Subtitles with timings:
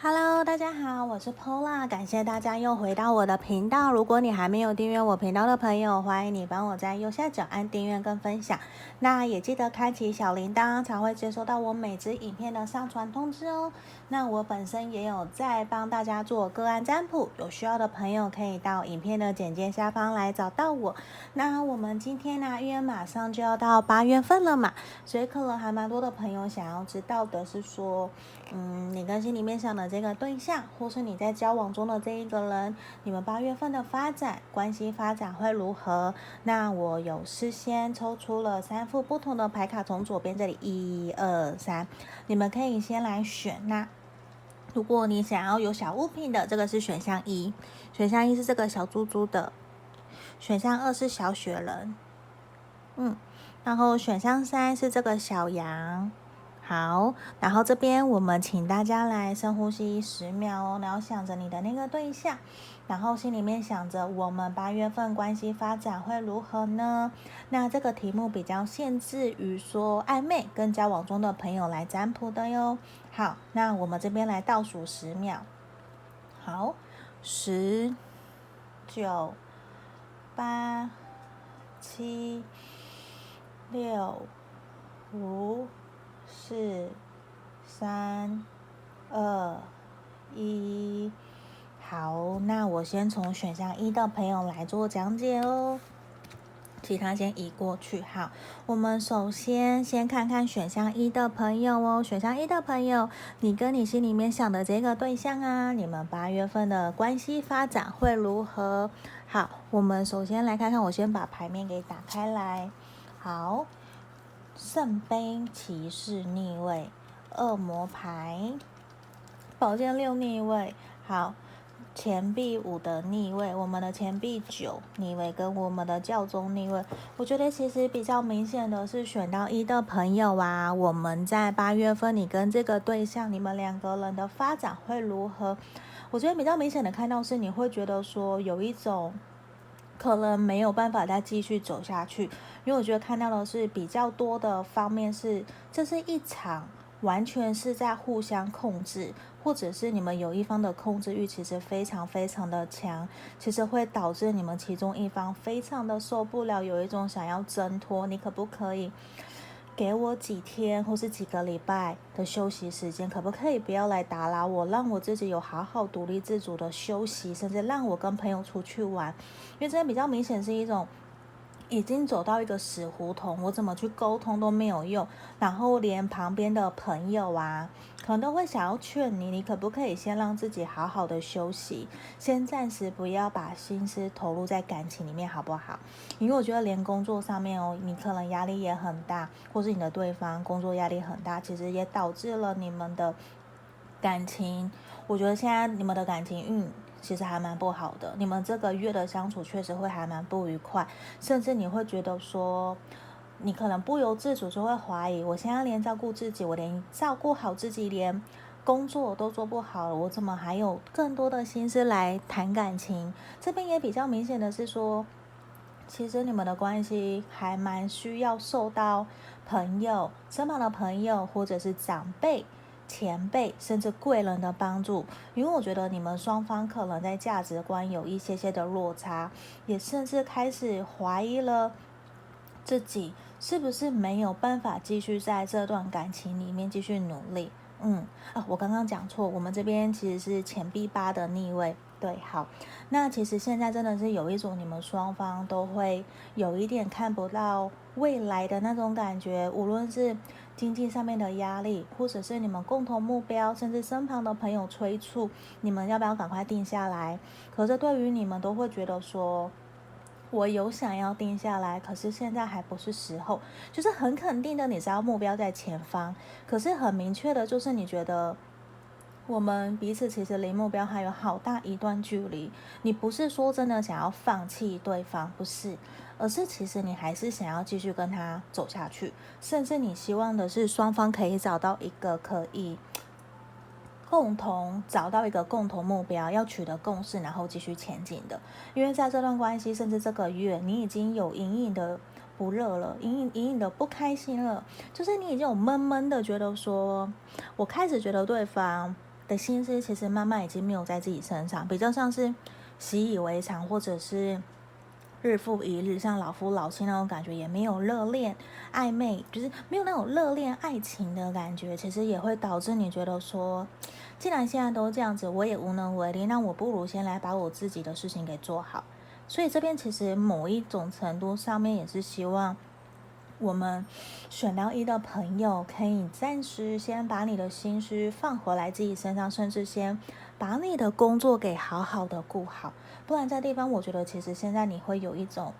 [0.00, 3.90] Hello，大家好，我是 Pola，感谢大家又回到我的频道。
[3.90, 8.56] 如果你还没有订阅我频道的朋友，欢迎你帮我在右下角按订阅跟分享。
[9.00, 13.72] 那也记得开启小铃铛，才会接收到我每支影片的上传通知哦。
[14.06, 20.94] 那我本身也有在帮大家做个案占卜，有需要的朋友可以到影片的简介下方来找到我。
[21.34, 24.72] 那我们今天呢，因为马上就要到八月份了嘛，
[25.04, 28.08] 所以可能还蛮多的朋友想要知道的是说，
[28.52, 29.87] 嗯，你跟心里面想的。
[29.88, 36.14] 这个对象，或是你在交往中的这一个人，你们八月份的发展关系发展会如何？
[36.44, 41.86] 那我有事先抽出了三副不同的牌卡，从左边这里一二三，
[42.26, 43.60] 你们可以先来选。
[43.66, 43.88] 那
[44.74, 47.52] 如果你想要有小物品的，这个是选项一，
[47.92, 49.52] 选项一是这个小猪猪的，
[50.38, 51.94] 选项二是小雪人，
[52.96, 53.16] 嗯，
[53.64, 56.10] 然后选项三是这个小羊。
[56.68, 62.36] 好，然后这边我们请大家来深呼吸十秒哦，然后想着你的那个对象，
[62.86, 67.10] 然后心里面想着我们八月份关系发展会如何呢？
[67.48, 72.76] 那这个题目比较限制于说暧昧跟交往中的朋友来占卜的哟。
[73.12, 75.40] 好，那我们这边来倒数十秒。
[76.44, 76.74] 好，
[77.22, 77.94] 十、
[78.86, 79.32] 九、
[80.36, 80.90] 八、
[81.80, 82.44] 七、
[83.72, 84.20] 六、
[85.14, 85.66] 五。
[86.30, 86.88] 四、
[87.66, 88.44] 三、
[89.10, 89.56] 二、
[90.34, 91.10] 一，
[91.80, 95.80] 好，那我先从选项一的朋友来做讲解哦，
[96.82, 98.02] 其他先移过去。
[98.02, 98.30] 好，
[98.66, 103.08] 我们首先先看看选项一的朋友哦，选项一的朋友，
[103.40, 108.90] 你跟你心里面想的这个对象啊，你们八月份的关系发展会如何？
[109.26, 112.70] 好，我们首先来看看，我先把牌面给打开来，
[113.18, 113.66] 好。
[114.58, 116.90] 圣杯骑士逆位，
[117.36, 118.54] 恶魔牌，
[119.56, 120.74] 宝剑六逆位，
[121.06, 121.32] 好，
[121.94, 126.84] 钱币五的逆位，我们的钱币九逆位跟我们的教宗逆位，
[127.16, 135.56] 我觉得其实比较明显的是选到一的朋友啊，我们在八月份你跟这个对象，你们两个人的发展会如何？
[136.10, 139.14] 我觉得比较明显的看到是你会觉得说有一种。
[139.98, 142.24] 可能没有办法再继续走下去，
[142.64, 146.68] 因为我觉得看到的是比较多的方面是，这是一场
[147.00, 158.90] 完全是在互相控制，或者是你们有一方的控制欲其实非常非常的强，其实会导致你们其中一方非常的受不了，有一种想要挣脱，你可不可以？
[159.78, 169.14] 给我几天或是几个礼拜的休息时间，可不可以不要来打扰我，让我自己有好好独立自主的休息，甚至让我跟朋友出去玩。
[169.60, 170.84] 因为这样比较明显是一种
[171.68, 175.06] 已经走到一个死胡同，我怎么去沟通都没有用，
[175.38, 177.68] 然后连旁边的朋友啊。
[178.06, 181.86] 可能都会想要劝你，你可不可以先让自己好好的休息，
[182.18, 185.78] 先暂时不要把心思投入在感情里面，好不好？
[186.18, 193.14] 因为我觉得连工作上面哦，你可能压力也很大，或是你的对方工作压力很大，其实也导致了你们的
[194.00, 194.70] 感情。
[195.06, 196.66] 我觉得现在你们的感情运
[197.08, 200.86] 其实还蛮不好的，你们这个月的相处确实会还蛮不愉快，
[201.18, 202.76] 甚至你会觉得说。
[203.40, 208.20] 你可能不由自主就会怀疑，我现在连照顾自己，我连照顾好自己，连
[208.64, 213.14] 工作都做不好了，我怎么还有更多的心思来谈感情？
[213.40, 215.06] 这边也比较明显的是说，
[215.86, 219.06] 其实你们的关系还蛮需要受到
[219.46, 222.44] 朋友、身旁的朋友，或者是长辈、
[222.88, 225.04] 前辈，甚至贵人的帮助，
[225.34, 229.30] 因为我觉得你们双方可能在价值观有一些些的落差，
[229.66, 231.72] 也甚至开始怀疑了
[232.64, 233.12] 自己。
[233.40, 237.52] 是不是没有办法继续在这段感情里面继续努力？
[237.80, 241.76] 嗯啊，我刚刚讲错，我们这边其实是钱币八的逆位。
[242.00, 242.48] 对，好，
[242.88, 246.04] 那其实现在真的是有一种你们双方都会
[246.34, 250.16] 有一点看不到未来的那种感觉，无论是
[250.58, 255.30] 经济上面的压力，或者是你们共同目标，甚至身旁的朋友催促
[255.62, 257.18] 你们要不要赶快定下来。
[257.56, 259.50] 可是对于你们都会觉得说。
[260.30, 263.40] 我有想要定下来，可是现在还不是时候。
[263.72, 266.14] 就是很肯定的，你知道目标在前方，
[266.46, 268.36] 可是很明确的，就是你觉得
[269.28, 272.50] 我们彼此其实离目标还有好大一段距离。
[272.80, 275.76] 你不是说真的想要放弃对方，不是，
[276.16, 282.78] 而是其实你还是想要继续跟他走下去，甚至你希望的是双方可以找到一个可以。
[284.08, 288.40] 共同找到一个共同目标，要取得共识，然后继续前进的。
[288.72, 292.00] 因为在这段关系，甚至这个月，你已经有隐隐的
[292.38, 294.64] 不热了，隐隐隐隐的不开心了。
[294.94, 297.12] 就是你已经有闷闷的觉得说，
[297.56, 298.96] 我开始觉得对方
[299.28, 302.34] 的心思，其实慢慢已经没有在自己身上，比较像是
[302.78, 304.42] 习以为常，或者是。
[305.20, 308.36] 日复一日，像老夫老妻那种感觉，也没有热恋
[308.72, 311.76] 暧昧，就是没有那种热恋爱情的感觉。
[311.76, 313.66] 其实也会导致你觉得说，
[314.16, 318.84] 既然现在都这样子，我也无能为力，那我不如先来把我自己的事情给做好。
[319.26, 322.56] 所以这边其实某一种程度上面也是希望
[323.40, 323.86] 我们
[324.28, 329.98] 选到一的朋友，可以暂时先把你的心思放回来自己身上，甚至先
[330.38, 332.72] 把你的工作给好好的顾好。
[333.06, 335.52] 不然，这地方我觉得其实现在你会有一种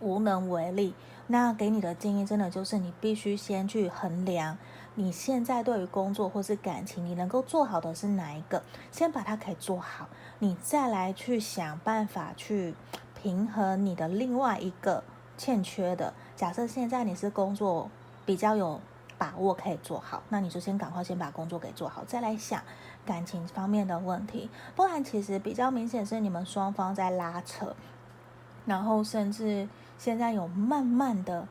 [0.00, 0.94] 无能为力。
[1.26, 4.58] 那给你的建议，真的就是你必须先去衡量
[4.96, 10.08] 你现在对于工作或是感情，你能够做好的是哪一个，先把它给做好，
[10.40, 12.74] 你再来去想办法去
[13.20, 15.02] 平衡你的另外一个
[15.36, 16.12] 欠缺的。
[16.36, 17.90] 假设现在你是工作
[18.24, 18.80] 比较有
[19.18, 22.62] 把握可以做好，那你就先赶快先把工作给做好，再来想。
[23.04, 27.74] 感情方面的问题，不然其实比较明显是你们双方在拉扯，
[28.64, 29.68] 然后甚至
[29.98, 31.48] 现在有慢慢的，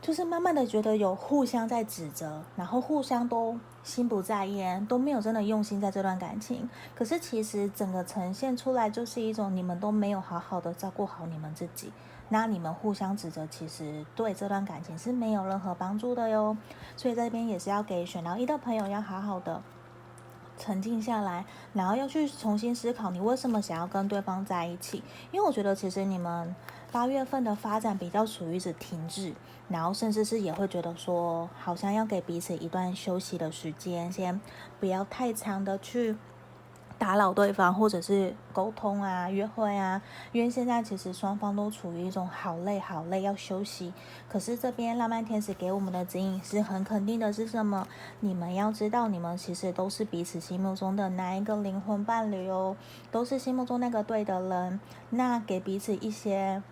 [0.00, 6.68] 就是慢慢的觉得有互相在指责，然后互相都心不在焉，都没有真的用心在这段感情。
[6.96, 11.92] 可是其实整个呈现出来就是一种你们都没有好好的照顾好你们自己，
[12.32, 16.56] 那你们互相指责，其实对这段感情是没有任何帮助的哟。
[16.96, 19.62] 所以这边也是要给选到一的朋友要好好的。
[20.56, 21.44] 沉静下来，
[21.74, 25.02] 然后要去重新思考你为什么想要跟对方在一起。
[25.30, 26.54] 因为我觉得其实你们
[26.90, 29.34] 八月份的发展比较属于是停滞，
[29.68, 34.40] 然后甚至是也会觉得说，好像要给彼此一段休息的时间，先
[34.80, 36.16] 不要太长的去。
[37.02, 40.00] 打扰对方，或者是沟通啊、约会啊，
[40.30, 43.92] 因为现在其实双方都处于一种好累、好累要休息。
[44.28, 47.88] 可是这边浪漫天使给我们的指引是很肯定的，是什么？
[48.20, 52.76] 你们要知道，你们其实都是彼此心目中的哪一个灵魂伴侣哦，
[53.10, 54.78] 都是心目中那个对的人。
[55.10, 56.62] 那给彼此一些。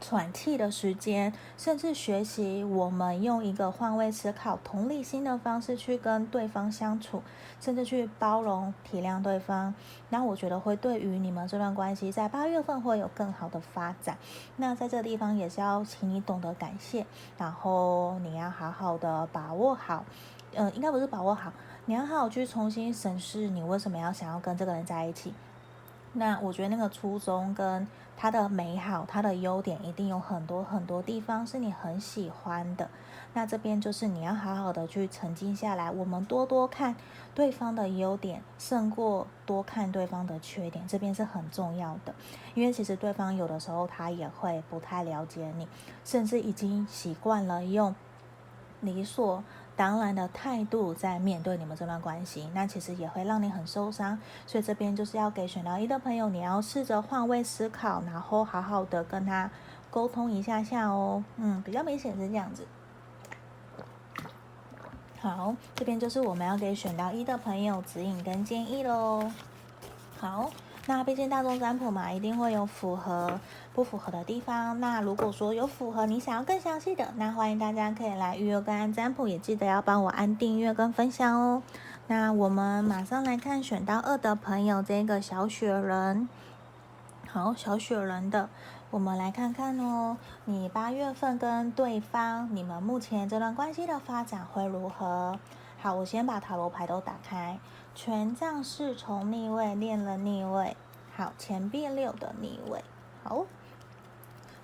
[0.00, 7.22] 喘气的时间，甚至学习我们用一个换位思考、同理心的方式去跟对方相处，
[7.60, 9.74] 甚至去包容、体谅对方。
[10.08, 14.16] 那我觉得会对于你们这段关系，在八月份会有更好的发展。
[14.56, 17.06] 那在这个地方也是要请你懂得感谢，
[17.36, 20.04] 然后你要好好的把握好，
[20.54, 21.52] 呃，应该不是把握好，
[21.84, 25.34] 你要好好去重新审视你为什么要想要跟这个人在一起。
[26.14, 27.86] 那我觉得那个初衷跟
[28.20, 32.90] 他的美好，他的优点一定有很多很多地方是你很喜欢的。
[33.32, 36.94] 那这边就是你要好好的去沉静下来，我们多多看
[37.34, 40.86] 对方的优点，胜过多看对方的缺点。
[40.86, 42.14] 这边是很重要的，
[42.54, 45.66] 因为其实对方有的时候他也会不太了解你，
[46.04, 47.94] 甚至已经习惯了用
[48.82, 49.42] 理所。
[49.80, 54.18] 当然的态度在面对你们这段关系，那其实也会让你很受伤。
[54.46, 59.50] 所以这边就是要给选到一的朋友，你要试着换位思考，然后好好的跟他
[59.90, 61.24] 沟通一下下哦。
[61.38, 62.66] 嗯，比较明显是这样子。
[65.22, 69.32] 好，这边就是我们要给选到一的朋友指引跟建议喽。
[70.18, 70.50] 好。
[70.90, 73.38] 那毕竟大众占卜嘛，一定会有符合
[73.72, 74.80] 不符合的地方。
[74.80, 81.62] 那如果说有符合，你想要更详细的，那欢迎大家可以来预约个案占卜，也记得要帮我按订阅跟分享哦。
[82.08, 86.28] 那我们马上来看选到二的朋友，这个小雪人。
[87.28, 88.48] 好，小雪人的，
[88.90, 90.16] 我们来看看哦，
[90.46, 95.38] 你八月份跟对方，你们目前这段关系的发展会如何？
[95.80, 97.60] 好，我先把塔罗牌都打开。
[97.92, 100.76] 权杖侍从逆位，练了逆位，
[101.14, 102.82] 好，钱币六的逆位，
[103.22, 103.44] 好，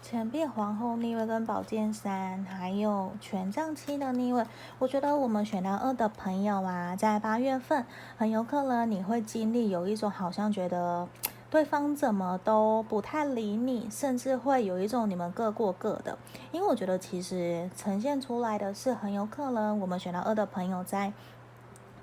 [0.00, 4.46] 钱币皇后逆位跟宝剑三，还有权杖七的逆位。
[4.78, 7.84] 我觉得我们选到二的朋友啊，在八月份
[8.16, 11.06] 很有可能你会经历有一种好像觉得
[11.50, 16.16] 对方怎么都不太理你，甚至会有一种你们各过各的。
[16.52, 21.12] 因为我觉得其实呈现出来的是很有可能我们选到二的朋友在。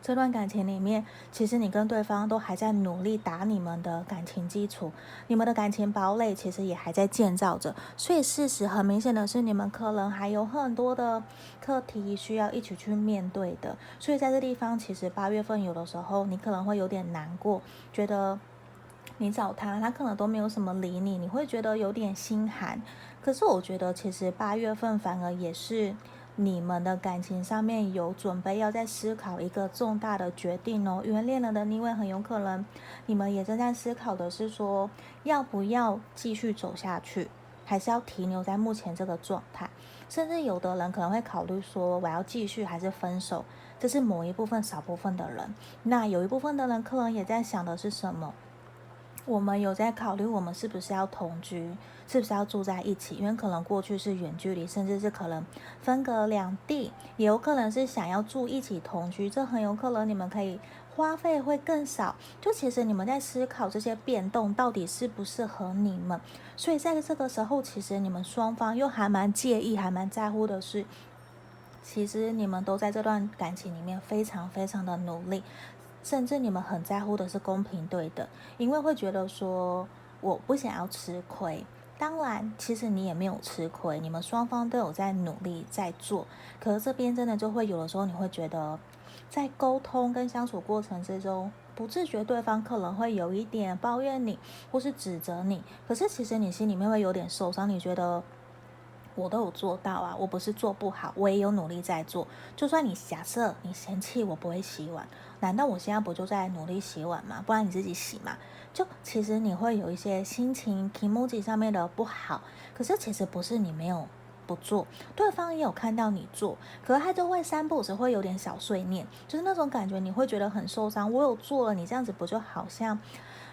[0.04, 4.92] 这段感情里面，其实你跟对方都还在努力打你们的感情基础，
[5.28, 7.74] 你们的感情堡垒其实也还在建造着。
[7.96, 11.24] 所以事实很明显的是，你们可能还有很多的
[11.62, 13.78] 课题需要一起去面对的。
[13.98, 17.62] 所以在这地方，其实八月份有的时候你可能会有点难过，
[17.94, 18.38] 觉得
[19.20, 22.82] 你找他，他可能都没有什么理你，你会觉得有点心寒。
[23.22, 25.96] 可是我觉得，其实八月份反而也是。
[26.36, 32.66] 你们的感情上面有准备要再思考一个重大的决定哦，因为恋人的逆位很有可能，
[33.06, 34.90] 你们也正在思考的是说，
[35.24, 37.30] 要不要继续走下去，
[37.66, 39.70] 还是要停留在目前这个状态，
[40.10, 43.46] 甚至有的人可能会考虑说，我要继续还是分手。
[43.80, 45.54] 这是某一部分少部分的人。
[45.84, 48.34] 那有一部分的人可能也在想的是什么？
[49.25, 51.75] 我们有在考虑，我们是不是要同居，
[52.08, 53.15] 是不是要住在一起？
[53.15, 55.46] 因为可能过去是远距离，甚至是可能
[55.82, 59.30] 分隔两地，也有可能是想要住一起同居。
[59.30, 60.60] 这很有可能你们可以
[60.94, 62.15] 花费会更少。
[62.42, 66.20] 就其实你们在思考这些变动到底适不适合你们，
[66.58, 70.86] 所以在这个时候，其实你们双方又还蛮介意，还蛮在乎的是，
[71.82, 75.42] 其实你们都在这段感情里面非常非常的努力。
[76.04, 79.88] 甚至你们很在乎的是公平对等，因为会觉得说
[80.22, 81.66] 我不想要吃亏。
[81.98, 86.28] 当然，其实你也没有吃亏，你们双方都有在努力在做。
[86.60, 88.78] 可是这边真的就会有的时候，你会觉得
[89.30, 94.38] 在沟通跟相处过程之中，不自觉对方可能会有一点抱怨你，
[94.72, 95.64] 或是指责你。
[95.88, 98.22] 可是其实你心里面会有点受伤，你觉得。
[99.15, 102.27] 我都有做到啊，我不是做不好，我也有努力在做。
[102.55, 105.08] 就算你假设你嫌弃我不会洗碗，
[105.39, 107.43] 难道我现在不就在努力洗碗吗？
[107.46, 108.38] 不然你自己洗嘛。
[108.74, 112.41] 就其实你会有一些心情、気持ち上面的不好，
[112.74, 114.08] 可是其实不是你没有
[114.48, 121.13] 不做，对方也有看到你做，可是他就会三步只会有点小碎念，就是那种感觉，你会觉得很受伤。
[121.13, 123.00] 我有做了，你这样子不就好像？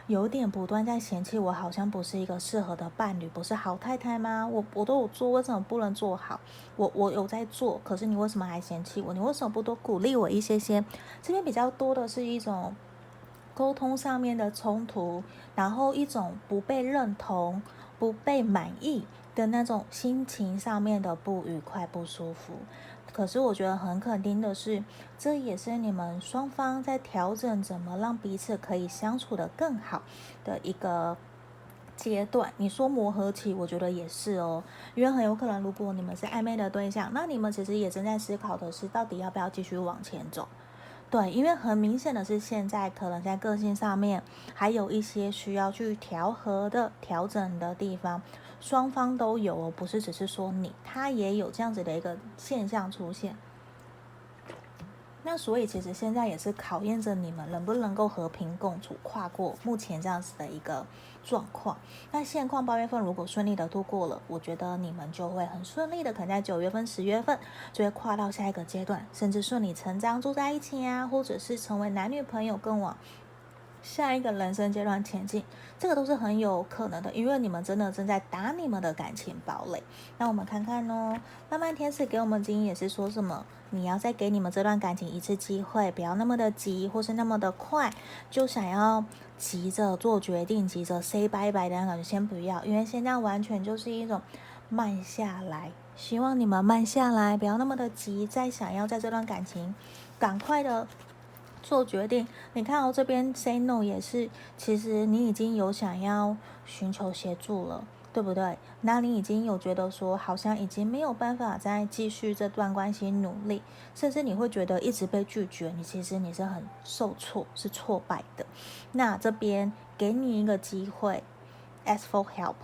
[0.06, 4.46] 有点不断在嫌弃我，好像不是一个适合的伴侣，不是好太太吗？
[4.46, 6.40] 我我都有做，为什么不能做好？
[6.76, 9.14] 我我有在做，可是你为什么还嫌弃我？
[9.14, 10.84] 你为什么不多鼓励我一些些？
[11.22, 12.74] 这边比较多的是一种
[13.54, 15.22] 沟通上面的冲突，
[15.54, 17.62] 然后一种不被认同、
[17.98, 19.04] 不被满意
[19.34, 22.54] 的那种心情上面的不愉快、不舒服。
[23.20, 24.82] 可是我觉得很肯定的是，
[25.18, 30.00] 这也是你们双方在调整怎么让彼此可以相处得更好
[30.42, 31.14] 的一个
[31.94, 32.50] 阶段。
[32.56, 40.48] 你说磨合期，我觉得也是哦，因为很有可能，如果你们是暧昧的对象，那你们其实也正在思考的是，到底要不要继续往前走。
[41.10, 44.22] 对，因为很明显的是，现在可能在个性上面
[44.54, 48.22] 还有一些需要去调和的调整的地方。
[48.60, 53.36] 双方都有哦，不是只是说你，他也有这样子的一个现象出现。
[55.22, 60.86] 那所以其实现在也是考验着你们能不能够和平共处，跨过目前这样子的一个
[61.22, 61.76] 状况。
[62.10, 67.38] 那现况八月份如果顺利的度过了，我觉得你们就会很顺利的，可能在九月份、十月份
[67.70, 72.96] 就会跨到下一个阶段，甚至顺理成章住在一起啊，或者是成为男女朋友，更往。
[73.82, 75.42] 下一个人生阶段前进，
[75.78, 79.82] 这个都是很有可能的，因为你们真的正在打你们的感情堡垒。
[80.18, 81.16] 那我们看看哦，
[81.48, 83.44] 浪漫天使给我们经验也是说什么？
[83.70, 87.92] 你要再给你们这段感情一次机会，不要那么的急，或是那么的快，
[88.30, 89.04] 就想要
[89.38, 94.20] 急着做决定，急着 say bye bye 的感觉，先不要，因为现在完全就是一种
[94.68, 99.74] 慢下来，希望你们慢下来，不要那么的急，再想要在这段感情
[100.18, 100.86] 赶快的。
[101.70, 106.36] 做决定，你看哦，这边 say no 也是，其实你已经有想要
[106.66, 108.58] 寻求协助了，对不对？
[108.80, 113.62] 那你已经有觉得说，好像已经没有办法再继续这段关系努力，
[113.94, 118.44] 甚至你会觉得一直被拒绝，你其实你是很受挫，是挫败的。
[118.90, 121.22] 那这边给你一个机会
[121.86, 122.56] ，ask for help，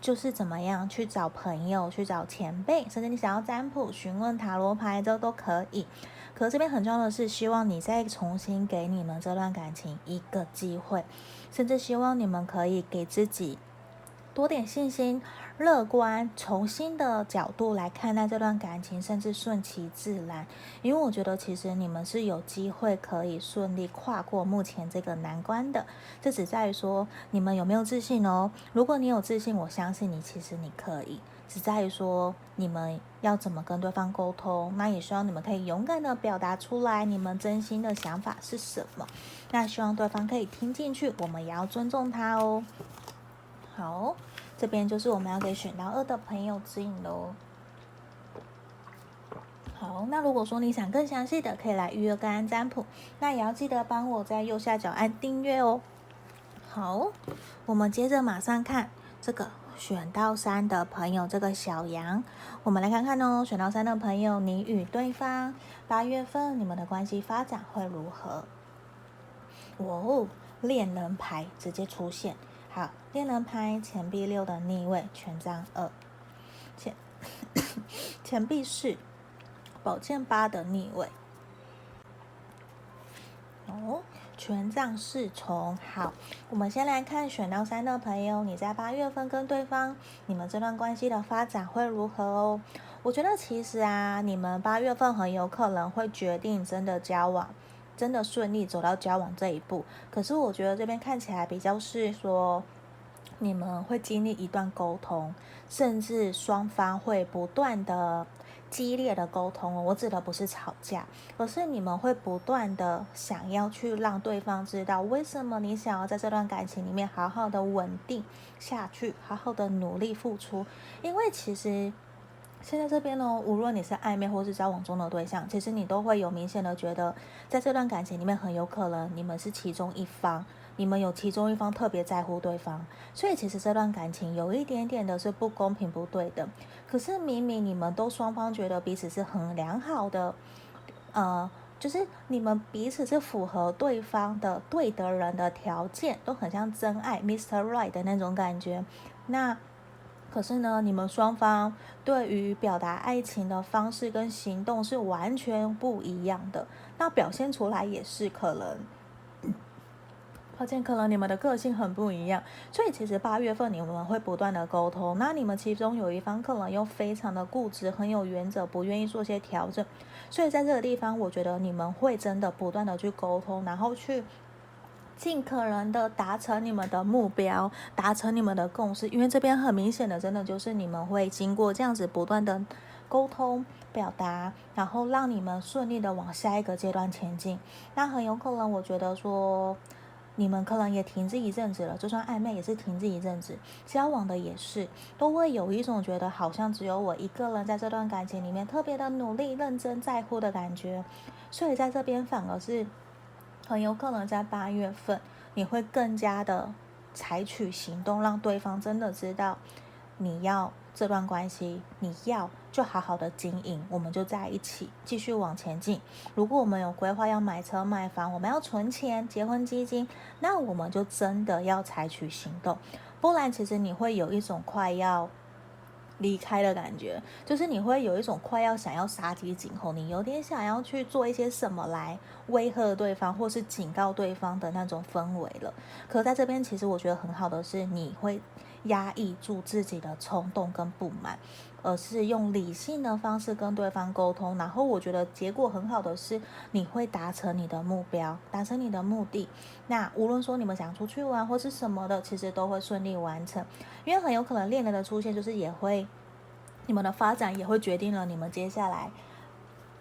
[0.00, 5.86] 就是怎么样去找朋友，去找前辈，甚至你想要占卜、询问塔罗牌，这都可以。
[6.38, 11.04] 可这边很重要的是，希望你再重新给你们这段感情一个机会，
[11.50, 13.58] 甚至希望你们可以给自己
[14.34, 15.20] 多点信心、
[15.58, 20.46] 乐观，从新的角度来看待这段感情，甚至顺其自然。
[20.82, 25.84] 因为我觉得其实你们是有机会可以顺利跨过目前这个难关的，
[26.22, 28.52] 这只在于说你们有没有自信哦。
[28.72, 31.18] 如果你有自信，我相信你，其实你可以。
[31.48, 39.06] 只在于说你们要怎么跟对方沟通，那也希望你们可以勇敢的表达出来，你们真心的想法是什么。
[39.50, 42.62] 那希望对方可以听进去，我们也要尊重他哦。
[43.74, 44.14] 好，
[44.58, 47.30] 这边就是我们要给选到二的朋友指引喽。
[49.74, 52.84] 好，那如果说你想更详细的，可以来预约个案占卜，
[53.20, 55.80] 那也要记得帮我在右下角按订阅哦。
[56.68, 57.12] 好，
[57.64, 58.90] 我们接着马上看
[59.22, 59.48] 这个。
[59.78, 62.24] 选到三的朋友，这个小羊，
[62.64, 63.44] 我们来看看哦。
[63.44, 65.54] 选到三的朋友，你与对方
[65.86, 68.44] 八月份你们的关系发展会如何？
[69.76, 70.26] 哦，
[70.60, 72.34] 恋人牌直接出现。
[72.70, 75.88] 好，恋人牌钱币六的逆位，权杖二，
[76.76, 76.96] 钱
[78.24, 78.96] 钱币四，
[79.84, 81.08] 宝剑八的逆位。
[83.68, 84.02] 哦。
[84.38, 86.12] 权杖侍从，好，
[86.48, 92.60] 我们先来看选到三的朋友，你在八月份跟对方，你们这段关系的发展会如何哦？
[93.02, 97.52] 我觉得其实啊，你们八月份很有可能会决定真的交往，
[97.96, 99.84] 真的顺利走到交往这一步。
[100.08, 102.62] 可是我觉得这边看起来比较是说，
[103.40, 105.34] 你们会经历一段沟通，
[105.68, 108.24] 甚至双方会不断的。
[108.70, 111.06] 激烈的沟通哦，我指的不是吵架，
[111.36, 118.24] 而是你们会不断的想要去让对方知道为什么你想要在这段感情里面好好的稳定
[118.58, 120.64] 下去，好好的努力付出。
[121.02, 121.92] 因为其实
[122.62, 127.14] 现在这边呢，无论你是暧昧或是交往中的对象，其实你都会有明显的觉得，
[127.48, 130.44] 在这段感情里面很有可能你们是其中一方。
[130.78, 136.48] 你们有其中一方特别在乎对方，所以其实这段感情有一点点的是不公平、不对的。
[136.88, 140.34] 可是明明你们都双方觉得彼此是很良好的，
[141.12, 147.60] 呃，就是你们彼此是符合对方的对的人的条件，都很像真爱，Mr.
[147.60, 148.84] Right 的那种感觉。
[149.26, 149.58] 那
[150.32, 156.66] 可是呢，你们双方对于表达爱情的方式跟行动是完全不一样的，
[156.98, 158.78] 那表现出来也是可能。
[160.58, 165.16] 抱歉，可能你们的个性很不一样，所以其实八月份你们会不断的沟通。
[165.16, 169.86] 那你们其中有一方可能又非常的固执，很有原则，不愿意做些调整。
[170.30, 174.24] 所以在这个地方，我觉得你们会真的不断的去沟通，然后去
[175.16, 179.06] 尽可能的达成你们的目标，达成你们的共识。
[179.10, 182.60] 因为这边很明显的，真的就是你们会经过这样子不断的
[183.08, 187.60] 沟通表达，然后让你们顺利的往下一个阶段前进。
[187.94, 189.76] 那很有可能，我觉得说。
[190.38, 194.86] 你们可能也停滞一阵子了，就算暧昧也是停滞一阵子，交往的也是，
[195.18, 201.04] 都会有一种觉得好像只有我一个人在这段感情里面特别的努力、认真、在乎的感觉，
[201.50, 202.86] 所以在这边反而是
[203.66, 205.20] 很有可能在八月份
[205.54, 206.72] 你会更加的
[207.12, 209.58] 采取行动，让对方真的知道
[210.18, 210.72] 你要。
[210.98, 216.00] 这段关系你要就好好的经营，我们就在一起继续往前进。
[216.34, 220.08] 如果我们有规划要买车买房，我们要存钱结婚基金，
[220.40, 222.76] 那我们就真的要采取行动，
[223.20, 225.30] 不然其实你会有一种快要
[226.18, 235.72] 离开的感觉，就是你会有一种快要想要杀鸡儆猴，你有点想要去做一些什么来威吓对方或是警告对方的那种氛围了。
[236.08, 238.40] 可在这边，其实我觉得很好的是你会。
[238.84, 241.38] 压抑住自己的冲动跟不满，
[241.82, 244.56] 而是用理性的方式跟对方沟通。
[244.56, 249.48] 然后我觉得结果很好的是，你会达成你的目标，达成你的目的。
[249.88, 253.64] 那无论说你们想出去玩或是什么的，其实都会顺利完成。
[254.04, 256.06] 因为很有可能恋人的出现，就是也会
[256.86, 259.10] 你们的发展也会决定了你们接下来。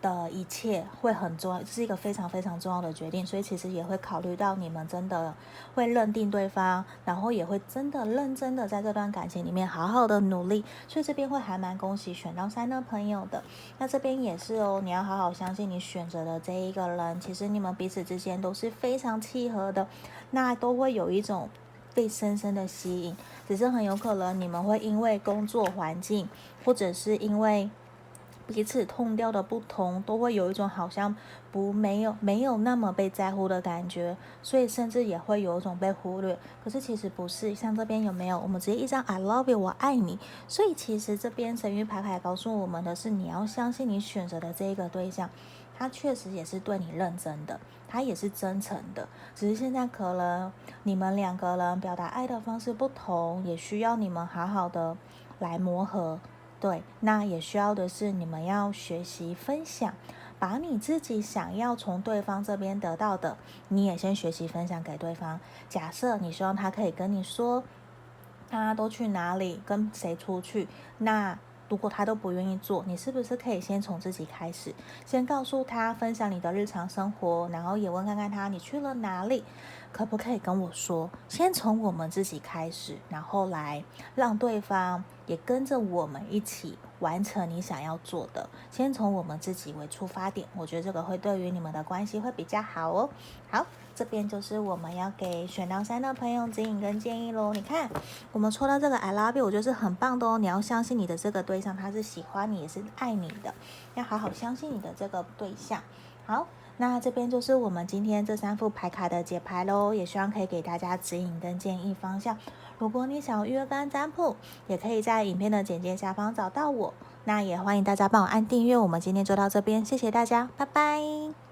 [0.07, 5.33] 的一切会很重要，这是一个非常非常重要的决定，所以其实也会考虑到你们真的
[5.75, 13.43] 会认定对方，然后也会真的认真的在这段感情里面好好的努力，所以这边会还蛮恭喜选到三的朋友的。
[13.77, 19.87] 那这边也是哦，你要好好相信你选择的这一个人，其实你们彼此之间都是非常契合的，
[20.31, 21.49] 那都会有一种
[21.93, 23.17] 被深深的吸引，
[23.47, 26.29] 只是很有可能你们会因为工作环境，
[26.63, 27.69] 或者是因为。
[28.47, 31.13] 彼此痛调的不同，都会有一种好像
[31.51, 36.39] 不没有没有那么被在乎的感觉，所以甚至也会有一种被忽略。
[36.63, 38.39] 可是其实不是，像这边有没有？
[38.39, 40.17] 我们直接一张 I love you，我爱你。
[40.47, 45.29] 所以其实这边神谕牌牌告诉我们的是，你要相信你选择的这一个对象，
[45.77, 49.07] 他确实也是对你认真的，他也是真诚的。
[49.35, 50.49] 只是现在可能
[50.83, 54.95] 你们两个人表达爱的方式不同，也需要你们好好的
[55.39, 56.17] 来磨合。
[56.59, 59.93] 对，那也需要的是你们要学习分享，
[60.39, 65.39] 把你自己想要从对方这边得到的，你也先学习分享给对方。
[65.69, 67.63] 假设你希望他可以跟你说，
[68.49, 70.67] 他都去哪里，跟谁出去，
[70.97, 71.37] 那
[71.69, 74.73] 如果他都不愿意做，你是不是可以先从自己开始，
[75.05, 79.43] 先告诉他分享你的日常生活，然后也问看看他你去了哪里。
[79.91, 81.09] 可不可以跟我说？
[81.27, 83.83] 先从我们自己开始，然后来
[84.15, 88.49] 让对方也跟着我们一起完成你想要做的。
[88.71, 93.09] 先从我们自己为出发点，我觉得这个会对于你们的关系会比较好哦。
[93.51, 97.53] 好，这边就是我们要给选到三的朋友指引跟建议喽。
[97.53, 97.89] 你看，
[98.31, 100.37] 我们抽到这个 I love you，我觉得是很棒的哦。
[100.37, 103.53] 你要相信你的这个对象，他是喜欢你，也是爱你的，
[103.95, 105.81] 要好好相信你的这个对象。
[106.25, 106.47] 好。
[106.79, 112.37] 那这边就是我们今天这三副牌卡的解牌喽，也希望可以给大家指引跟建议方向。
[112.79, 114.35] 如果你想预约干占卜，
[114.67, 116.93] 也可以在影片的简介下方找到我。
[117.25, 118.77] 那也欢迎大家帮我按订阅。
[118.77, 121.46] 我们今天就到这边，谢谢大家，拜拜。